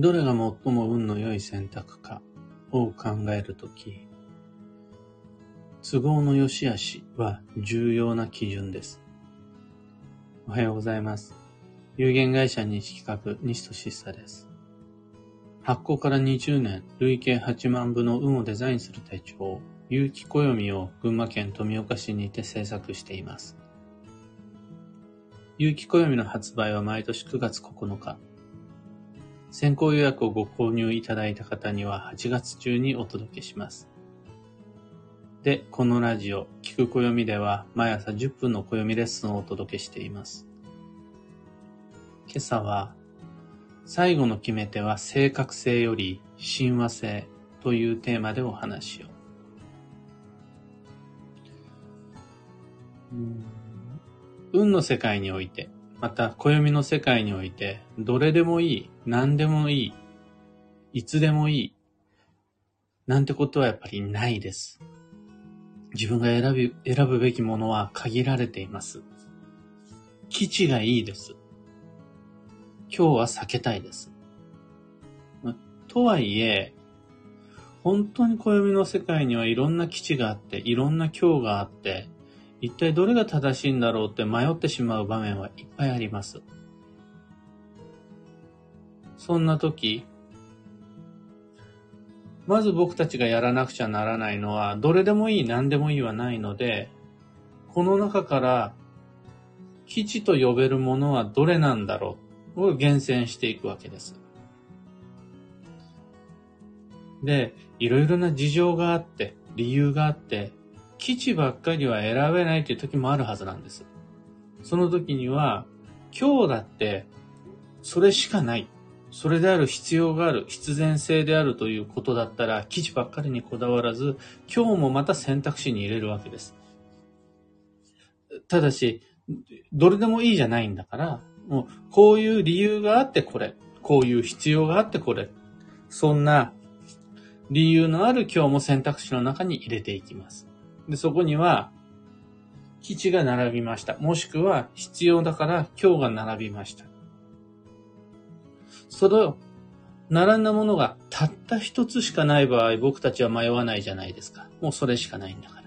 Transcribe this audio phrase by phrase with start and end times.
[0.00, 0.34] どれが最
[0.72, 2.22] も運の良い選択か
[2.70, 4.06] を考えるとき、
[5.82, 9.02] 都合の良し悪しは重要な基準です。
[10.46, 11.34] おはようございます。
[11.96, 14.48] 有限会社西企画西俊久です。
[15.62, 23.58] 発行から20年、累計8万部の運をデザインする手帳、有機暦を群馬県富岡市にて制作しています。
[25.58, 28.16] 有機暦の発売は毎年9月9日。
[29.50, 33.88] 先行予約をご購入いただいた方には8月中にお届けします。
[35.42, 40.46] で、このラジオ、聞く暦では毎朝10分の暦レッスンをお届けしています。
[42.26, 42.94] 今朝は、
[43.86, 47.26] 最後の決め手は正確性より親和性
[47.62, 49.06] というテーマでお話しを。
[54.52, 55.70] 運の世界において、
[56.00, 59.92] また暦の世界において、どれでもいい、何でもいい、
[60.92, 61.74] いつでもいい、
[63.06, 64.80] なんてことはやっぱりないです。
[65.94, 69.02] 自分が選び、選ぶべきものは限られています。
[70.28, 71.34] 基地がいいです。
[72.88, 74.12] 今日は避けたいです。
[75.88, 76.74] とはいえ、
[77.82, 82.08] 本当に暦の世界にはいろんな基地があって、いろんな今日があって、
[82.60, 86.42] 一体どれが正しいんだろうって迷ってしまう場面はいっぱいあります。
[89.16, 90.04] そんな時、
[92.46, 96.90] まず僕たちがやらなくちゃならないのは、どれでもいい、何でもいいはないので、
[97.74, 98.72] この中から
[99.86, 102.16] 基地と呼べるものはどれなんだろ
[102.56, 104.18] うを厳選していくわけです。
[107.22, 110.52] で、いろいろな事情があって、理由があって、
[110.98, 113.86] 基地ばっかりは選べないという時もあるはずなんです。
[114.62, 115.64] その時には、
[116.18, 117.06] 今日だって、
[117.82, 118.68] それしかない。
[119.10, 124.18] それである必要がある、必然性であるということだったら、基地ばっかりにこだわらず、
[124.54, 126.54] 今日もまた選択肢に入れるわけです。
[128.48, 129.00] ただし、
[129.72, 135.30] どれでもいいじゃないんだから、もう、こういう理由があってこれ、こういう必要があってこれ、
[135.88, 136.52] そんな
[137.50, 140.47] 理由のある今日も選択肢の中に入れていきます。
[140.88, 141.70] で、そこには、
[142.80, 143.98] 基地が並びました。
[143.98, 146.84] もしくは、必要だから今日が並びました。
[148.88, 149.36] その、
[150.10, 154.48] 並んだものがたった一つしかない場合、僕たちは迷わないじゃないですか。
[154.60, 155.64] もうそれしかないんだから。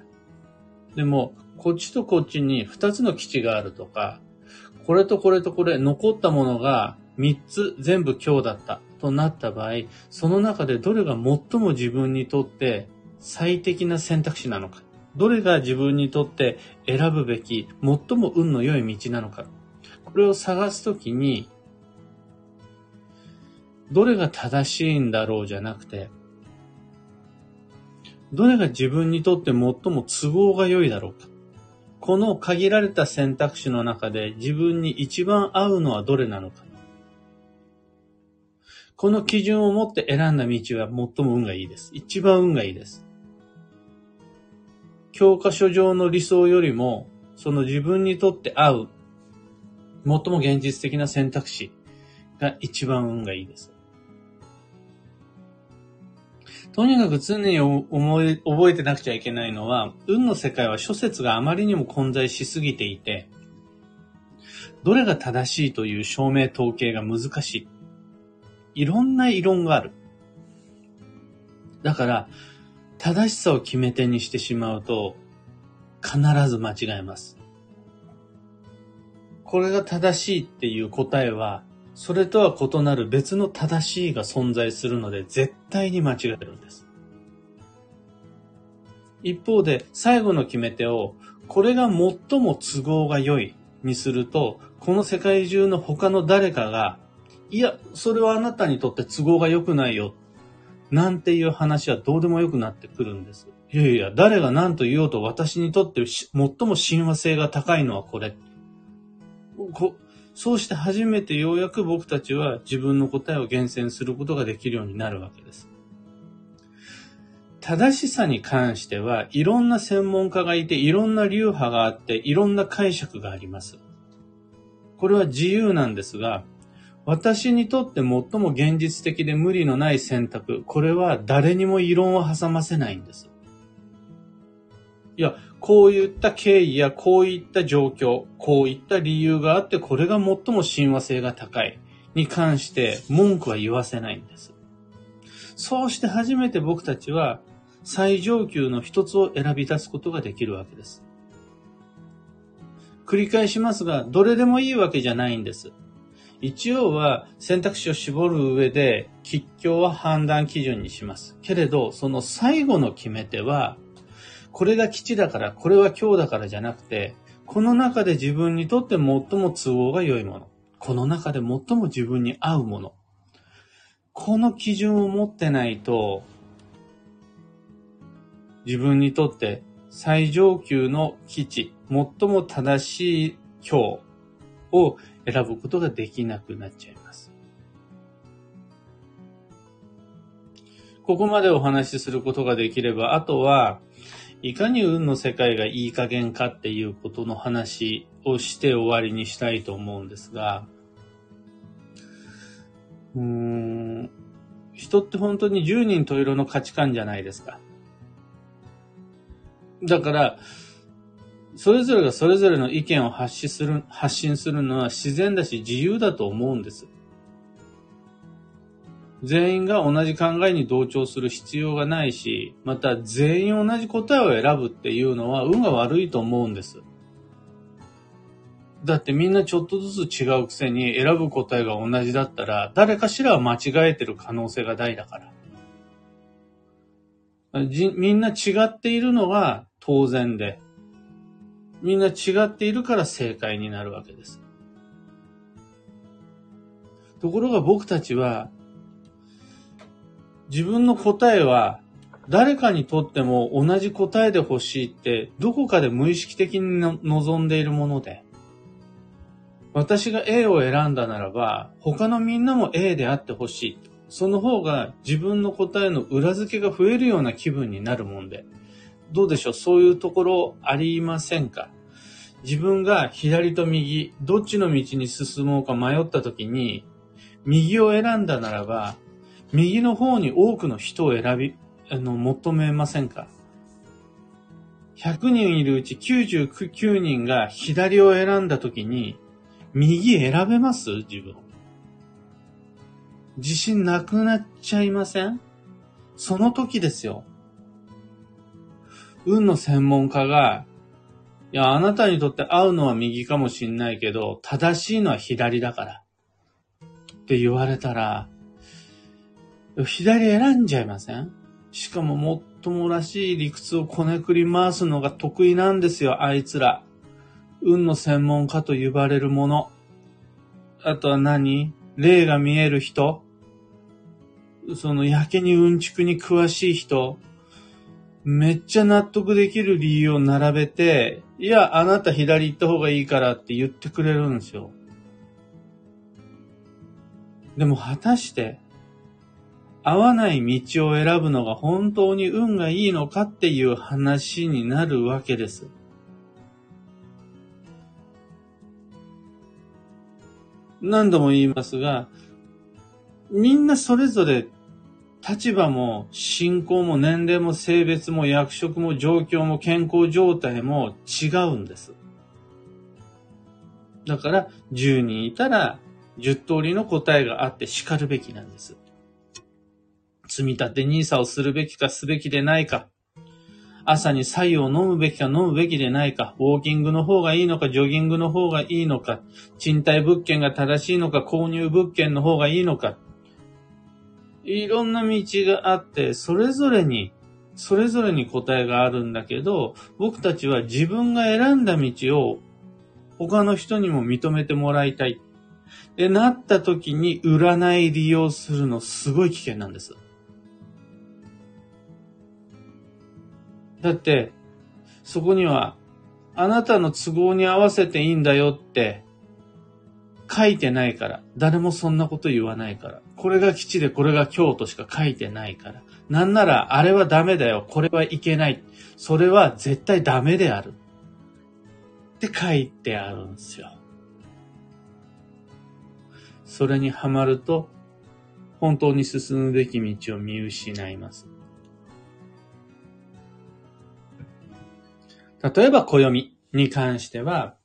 [0.95, 4.19] でも、こっちとこっちに二つの基地があるとか、
[4.87, 9.73] これとこれとこれ、残ったものが三つ全部今日だったとなった場合、
[10.09, 12.89] その中でどれが最も自分にとって
[13.19, 14.81] 最適な選択肢なのか。
[15.15, 16.57] どれが自分にとって
[16.87, 19.45] 選ぶべき、最も運の良い道なのか。
[20.05, 21.49] これを探すときに、
[23.91, 26.09] どれが正しいんだろうじゃなくて、
[28.31, 31.27] どれが自分にとって最も都合が良いだろうか。
[31.99, 36.63] この限られた選択肢の中で自分に一番合うのはどれなのか。
[38.95, 41.91] この基準を持って選んだ道は最も運がいいです。
[41.93, 43.05] 一番運がいいです。
[45.11, 48.89] 教科書上の理想よりも、その自分にとって合う、
[50.05, 51.71] 最も現実的な選択肢
[52.39, 53.71] が一番運がいいです。
[56.73, 63.29] とにかく常に思い、覚えてなくちゃいけないのは、運の世界は諸説があまりにも混在しすぎていて、
[64.83, 67.67] どれが正しいという証明統計が難しい。
[68.73, 69.91] いろんな異論がある。
[71.83, 72.29] だから、
[73.03, 75.15] 正しさを決め手にしてしまうと、
[76.03, 77.35] 必ず間違えます。
[79.43, 81.63] これが正しいっていう答えは、
[81.95, 86.87] それとは異なる別の正しいが存在するので、絶対に間違えるんです。
[89.23, 91.15] 一方で、最後の決め手を、
[91.47, 96.99] これが最も都合が良いにすると、この世界中の他の誰かが、
[97.49, 100.13] いや、それはあなたにとって都合が良くないよ
[100.91, 103.47] なんていう話はどうでもよくなってくるんです。
[103.71, 106.31] いやいや、誰が何と言おうと私にとって最
[106.67, 108.35] も親和性が高いのはこれ。
[109.73, 109.95] こ
[110.33, 115.69] そうして初めてようやく僕たちは自分の答えを厳選することができるようになるわけです。
[117.61, 123.77] 正しさに関してはいろんな専門家がいていろんな流派があっていろんな解釈があります。
[124.97, 126.43] これは自由なんですが、
[127.05, 133.29] 私にとって最も現実的で無理のない選択、これは誰にも異論を挟ませないんです。
[135.17, 141.79] いや、こういった経緯やこういった状況、こういった理由があって、これが最も親和性が高い。
[142.15, 144.53] に関して文句は言わせないんです。
[145.55, 147.39] そうして初めて僕たちは
[147.83, 151.03] 最上級の一つを選び出すことができるわけです。
[153.05, 155.73] 繰り返しますが、どれでもいいわけじゃないんです。
[156.41, 161.37] 一応は選択肢を絞る上で、吉凶は判断基準にします。
[161.41, 163.77] けれど、その最後の決め手は、
[164.51, 167.13] これが基地だから、これは今日だからじゃなくて、
[167.45, 170.47] この中で自分にとって最も都合が良いもの。
[170.79, 172.93] この中で最も自分に合うもの。
[174.13, 176.23] この基準を持ってないと、
[178.65, 183.99] 自分にとって最上級の基地、最も正しい今日
[184.71, 187.31] を選ぶことができなくなっちゃいます。
[191.03, 193.79] ここまでお話しすることができれば、あとは、
[194.41, 200.65] いかに運の世界がいい加減かっていうことの話をして終わりにしたいと思うんですが、
[203.15, 204.09] うーん、
[204.73, 207.59] 人って本当に十人十色の価値観じゃないですか。
[209.83, 210.37] だから、
[211.55, 216.87] それぞれがそれぞれの意見を発信する、発信するのは自然だし自由だと思うんです。
[219.23, 226.81] 全員が同じ考えに同調する必要がないし、また全員同じ答えを選ぶっていうのは運が悪いと思うんです。
[228.83, 235.19] だってみんなちょっとずつ違うくせに選ぶ答えが同じだったら、誰かしらは間違えてる可能性が大だか
[237.53, 237.61] ら。
[237.95, 240.59] みんな違っているのが当然で、
[241.81, 244.41] みんな違っているから正解になるわけです。
[247.19, 248.49] ところが僕たちは、
[250.49, 251.79] 自分の答えは
[252.29, 258.23] 誰かにとっても同じ答えで欲しいってどこかで無意識的に望んでいるもので、
[259.73, 263.79] 私が A を選んだならば、他のみんなも A であってほしい。
[264.09, 268.45] その方が自分の答えの裏付けが増えるような気分になるもんで。
[269.11, 269.53] どうでしょう？
[269.53, 271.69] そういうところありませんか？
[272.43, 276.85] 自分が左と右、どっちの道に進もうか迷った時に、
[277.45, 278.95] 右を選んだならば、
[279.53, 281.55] 右の方に多くの人を選び、
[281.89, 283.27] あの、求めませんか
[284.97, 289.19] ?100 人いるうち99人が左を選んだ時に、
[289.73, 290.89] 右選べます？
[291.09, 291.35] 自分。
[293.37, 295.39] 自信なくなっちゃいません？
[296.15, 297.23] その時ですよ。
[299.25, 300.65] 運の専門家が、
[301.51, 306.01] いや、あなたにとって合うのは右かもしんないけど、正しいのは左だから。
[307.13, 308.27] って言われたら、
[309.85, 311.31] 左選んじゃいません？
[311.71, 316.83] しかももっともらしい理屈をこねくり回すのが得意なんですよ、あいつら。
[317.61, 319.71] 運の専門家と呼ばれるもの。
[320.83, 321.73] あとは何？
[321.95, 323.21] 霊が見える人
[324.75, 327.19] そのやけにうんちくに詳しい人
[328.23, 334.71] めっちゃ納得できる理由を並べて、いや、あなた左行った方がいいからって言ってくれるんですよ。
[337.57, 338.59] でも果たして、
[339.83, 345.67] 合わない道を選ぶのが本当に運がいいのかっていう話になるわけです。
[350.81, 352.07] 何度も言いますが、
[353.31, 354.47] みんなそれぞれ
[355.27, 361.93] 立場も信仰も年齢も性別も役職も状況も健康状態も違うんです。
[364.07, 365.79] だから10人いたら
[366.17, 368.75] 10通りの答えがあって叱るべきなんです。
[370.27, 372.87] 積み立て NISA をするべきかすべきでないか。
[373.83, 379.21] 朝に白湯を飲むべきか飲むべきでないか、ウォーキングの方がいいのか、ジョギングの方がいいのか、
[379.57, 382.97] 賃貸物件が正しいのか、購入物件の方がいいのか、
[384.43, 387.11] いろんな道があって、それぞれに、
[387.55, 392.39] それぞれに答えがあるんだけど、僕たちは自分が選んだ道を
[393.17, 395.19] 他の人にも認めてもらいたい。
[395.95, 399.95] で、なった時に占い利用するのすごい危険なんです。
[403.81, 404.31] だって、
[405.03, 405.75] そこには、
[406.35, 409.03] あなたの都合に合わせていいんだよって
[410.31, 411.23] 書いてないから。
[411.37, 413.01] 誰もそんなこと言わないから。
[413.17, 415.83] これが基地でこれが京都しか書いてないから。
[416.09, 417.67] なんなら、あれはダメだよ。
[417.69, 418.63] これはいけない。
[418.95, 420.73] それは絶対ダメである。
[422.15, 423.71] って書いてあるんですよ。
[426.45, 427.69] それにはまると、
[428.59, 431.27] 本当に進むべき道を見失います。
[435.43, 437.55] 例えば暦に関しては、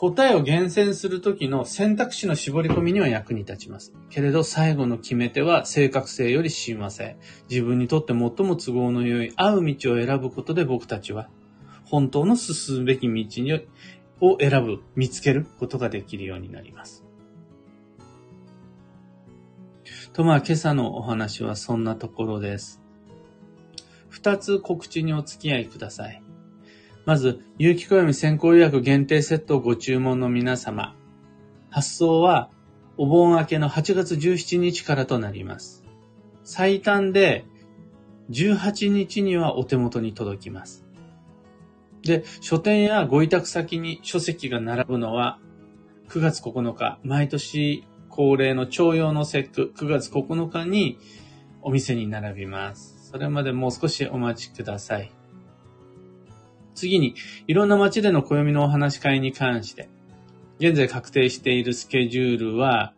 [0.00, 3.92] 答えを厳選するときの選択肢の絞り込みには役に立ちます。
[4.10, 7.16] けれど最後の決め手は正確性より親和性。
[7.50, 11.28] 自分にとって最も都合の良い合う道を選ぶことで僕たちは
[11.84, 13.66] 本当の進むべき道に
[14.20, 17.04] を選ぶ、見つけることができるようになります。
[20.12, 22.80] とまあ今朝のお話はそんなところです。
[24.10, 26.22] 二つ告知にお付き合いください。
[27.08, 30.94] まず、有機暦先行予約限定セットをご注文の皆様。
[31.70, 32.50] 発送は、
[32.98, 35.86] お盆明けの8月17日からとなります。
[36.44, 37.46] 最短で、
[38.28, 40.84] 18日にはお手元に届きます。
[42.02, 45.38] で、書店やご委託先に書籍が並ぶのは、
[46.10, 50.98] 9月9日、毎年恒例の徴用の節句、9月9日に
[51.62, 53.08] お店に並びます。
[53.10, 55.10] それまでもう少しお待ちください。
[56.78, 57.14] 次に、
[57.46, 59.88] いろんな街での暦のお話し会に関して、
[60.58, 62.94] 現在確定しているスケジュールは、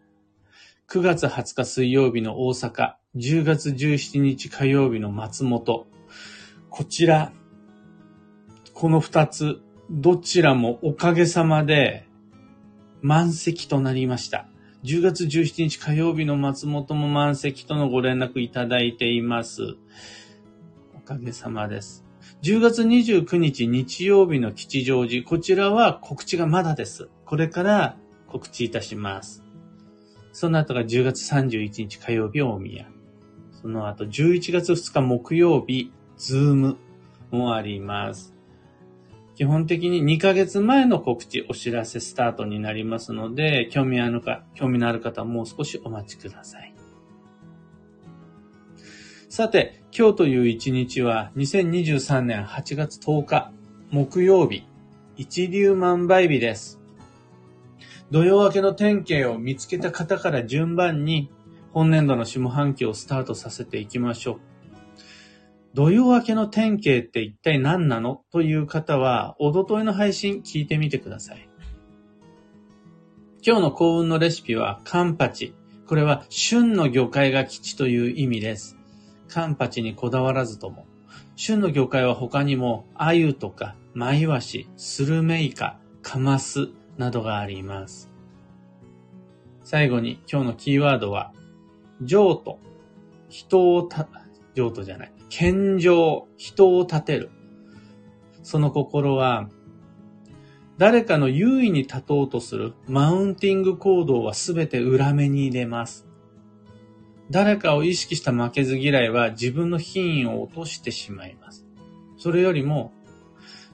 [0.88, 5.86] 9月20日水曜日の大阪、10月17日火曜日の松本。
[6.68, 7.32] こちら、
[8.74, 9.60] この2つ、
[9.90, 12.06] どちらもおかげさまで
[13.02, 14.46] 満席となりました。
[14.84, 19.76] 10月17日火曜日の松本も満席とのご連絡いただいています。
[20.96, 22.09] おかげさまです。
[22.42, 27.10] 10月29日日曜日の吉祥寺、こちらは告知がまだです。
[27.26, 29.44] これから告知いたします。
[30.32, 32.86] その後が10月31日火曜日大宮。
[33.60, 36.76] その後11月2日木曜日、ズーム
[37.30, 38.34] もあります。
[39.34, 46.69] 基本的に2ヶ月前の告知、お知らせスタートになりますので、興味あるか、興味のある方はもう少しお待ちください。
[49.30, 53.52] さて、今日という一日は2023年8月10日
[53.92, 54.64] 木曜日、
[55.14, 56.80] 一粒万倍日です。
[58.10, 61.30] 土曜明けの天気を見つけた方から順番に
[61.72, 64.40] 本年度の下半期をスタートさせていきましょう。
[65.74, 68.24] 土曜明けの天気って一体何なの？
[68.32, 71.48] という方は、おとといの配信聞いてみてください。
[73.46, 75.54] 今日の幸運のレシピはカンパチ。
[75.86, 78.76] これは旬の魚介が吉という意味です。
[79.30, 80.86] カンパチにこだわらずとも、
[81.36, 86.68] 旬の魚介は他にも、鮎とか、マイワシ、スルメイカ、カマス
[86.98, 88.10] などがあります。
[89.62, 91.32] 最後に今日のキーワードは、
[92.02, 92.58] 譲渡。
[93.28, 94.08] 人をた、
[94.54, 95.12] 譲渡じゃない。
[95.28, 96.26] 謙譲。
[96.36, 97.30] 人を立てる。
[98.42, 99.48] その心は、
[100.76, 106.09] 誰かの優位に立とうとするマウンティング行動はすべて裏目に入れます。
[107.30, 111.64] 誰かを意識した負けず嫌いは自分の品位を落としてしまいます。
[112.18, 112.92] それよりも、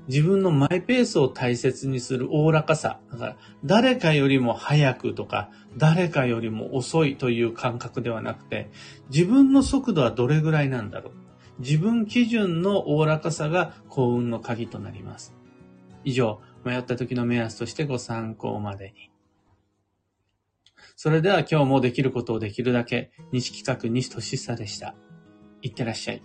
[0.09, 3.01] 自分のマイペースを大切にするおおらかさ。
[3.11, 8.71] だから、誰かよりも早くとか、誰かよりも遅いという感覚ではなくて、
[9.11, 11.13] 自分の速度はどれぐらいなんだろう。
[11.61, 15.35] 自分基準のおおらかさが幸運の鍵となります。
[16.05, 19.16] 以上、迷った時の目安としてご参考までに。
[20.99, 24.95] それでは今日もできることをできるだけ、西企画西俊久でした。
[25.61, 26.23] いってらっしゃい。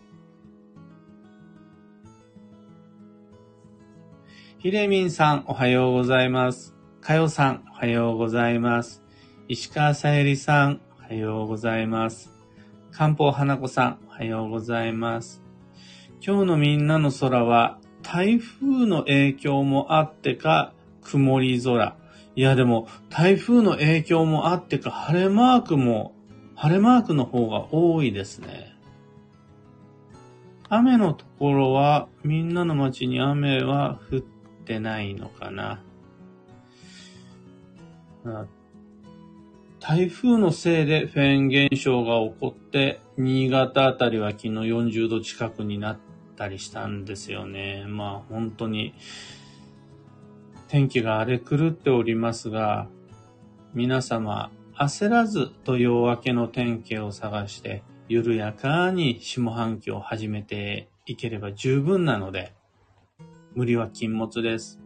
[4.59, 6.73] ひれみんさん、おはようございます。
[7.01, 9.03] かよさん、おはようございます。
[9.49, 12.31] 石川さゆりさん、おはようございます。
[12.91, 15.43] 漢方花子さん、おはようございます。
[16.25, 21.97] 今日のみんなの空は、台風の影響もあってか、曇り空。
[22.35, 26.13] いやでも台風の影響もあってか晴れマークも
[26.55, 28.75] 晴れマークの方が多いですね。
[30.69, 34.21] 雨のところはみんなの街に雨は降っ
[34.65, 35.81] てないのかな。
[39.81, 45.99] 台風のせいでフェーン現象が起こって、新潟あたりは昨日40度近くになっ
[46.37, 47.85] たりしたんですよね。
[47.87, 48.93] まあ本当に
[50.71, 52.87] 天気が荒れ狂っておりますが、
[53.73, 62.53] 皆様、焦らずと夜明けの天気を探して、緩やかに下半期を始めていければ十分なので、
[63.53, 64.79] 無理は禁物です。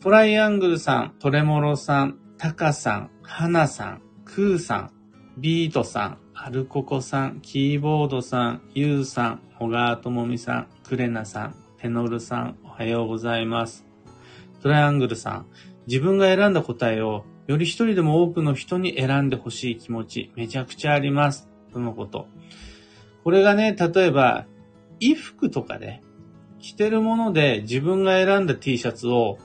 [0.00, 4.90] トライアングルさん、トレモロさん、タカさん、ハナさん、クーさん、
[5.38, 13.86] ビートさん、アルココさん、キーボードさん、ユウさん、小川智美さん、クレナさん、テノルさん、おはようございます。
[14.62, 15.46] トライアングルさん、
[15.86, 21.48] 自分が選んだ答えをより一人でも多くの人に選んでほしい気持ち、めちゃくちゃあります。
[21.72, 22.28] とのこと。
[23.24, 24.44] これがね、例えば、
[25.00, 26.02] 衣服とかで、
[26.58, 29.38] 着てるもので自分が選んだ T シャツを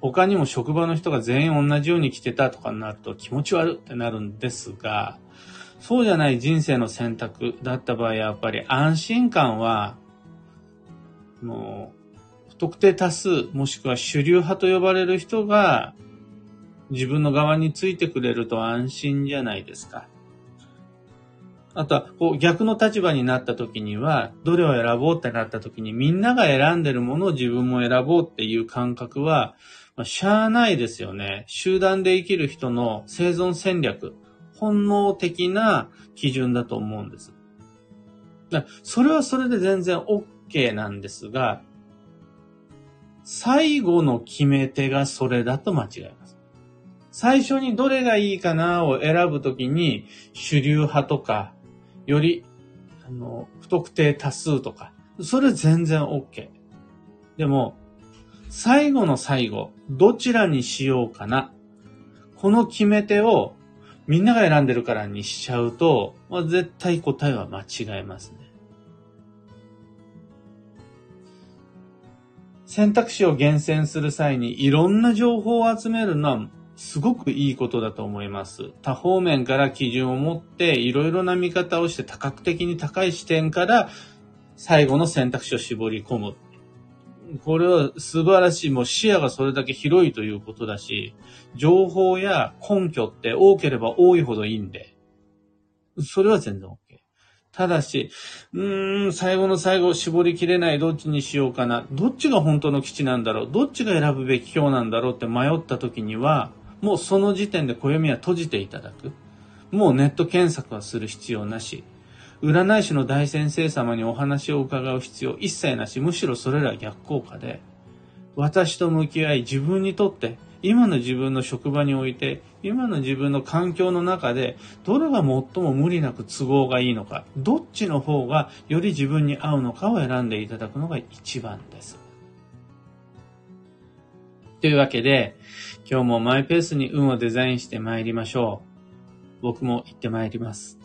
[0.00, 5.18] 他にも職場の人が全員同じように来てたとかになると気持ち悪ってなるんですが、
[5.80, 9.96] そうじゃない人生の選択だった場合、やっぱり安心感は、
[11.42, 11.94] も
[12.46, 15.94] う、不特定多数、もしくは主流派と呼ばれる人が
[16.90, 20.06] 自分の側についてくれると安心じゃないですか。
[21.74, 29.54] あとは、こう逆の立場になった時には、どれを選ぼうってなった時に、みんなが選んでるものを自分も選ぼうっていう感覚は、
[29.96, 31.44] まあ、しゃあないですよね。
[31.46, 34.14] 集団で生きる人の生存戦略、
[34.56, 37.32] 本能的な基準だと思うんです。
[38.82, 40.24] それはそれで全然 OK
[40.72, 41.62] なんですが、
[43.24, 46.38] 最後の決め手がそれだと間違います。
[47.10, 51.52] 最初にどれがいいかなを選ぶときに、主流派とか、
[52.06, 52.44] より、
[53.06, 56.48] あの、不特定多数とか、それ全然 OK。
[57.36, 57.76] でも、
[58.48, 61.52] 最後の最後、どちらにしようかな。
[62.36, 63.54] この決め手を
[64.06, 68.41] みんなが選んでるからにしちゃうと、まあ、絶対答えは間違えますね。
[72.74, 78.70] 選択肢を厳選する際にいろんな情報を集めるのはすごくいいことだと思います。
[78.80, 83.90] 多方面から基準を持っていろいろな見方をして多角的に高い視点から
[84.56, 86.34] 最後の選択肢を絞り込む。
[87.44, 88.70] これは素晴らしい。
[88.70, 91.14] もう視野がそれだけ広いということだし、
[91.54, 94.96] 情報や根拠って多ければ多いほどいいんで、
[96.00, 96.81] それは全然 OK。
[97.52, 98.10] ただし、
[98.54, 101.84] うーん、最後の最後絞りきれないどっちにしようかな。
[101.92, 103.48] どっちが本当の基地なんだろう。
[103.50, 109.12] どっちが選ぶべき表なんだろうって迷った時には、もうその時点で暦は閉じていただく。
[109.70, 111.84] もうネット検索はする必要なし。
[112.42, 116.00] 占い師の大先生様にお話を伺う必要一切なし。
[116.00, 117.60] むしろそれら逆効果で、
[118.34, 131.98] 私と向き合い自分にとって、今の自分の職場において、今の自分の環境の中で、どれが最も無理なく都合がいいのか、どっちの方がより自分に合うのかを選んでいただくのが一番です。
[134.60, 135.36] というわけで、
[135.90, 138.62] 今日もマイペースに運をデザインして参りましょ
[139.40, 139.42] う。
[139.42, 140.81] 僕も行って参ります。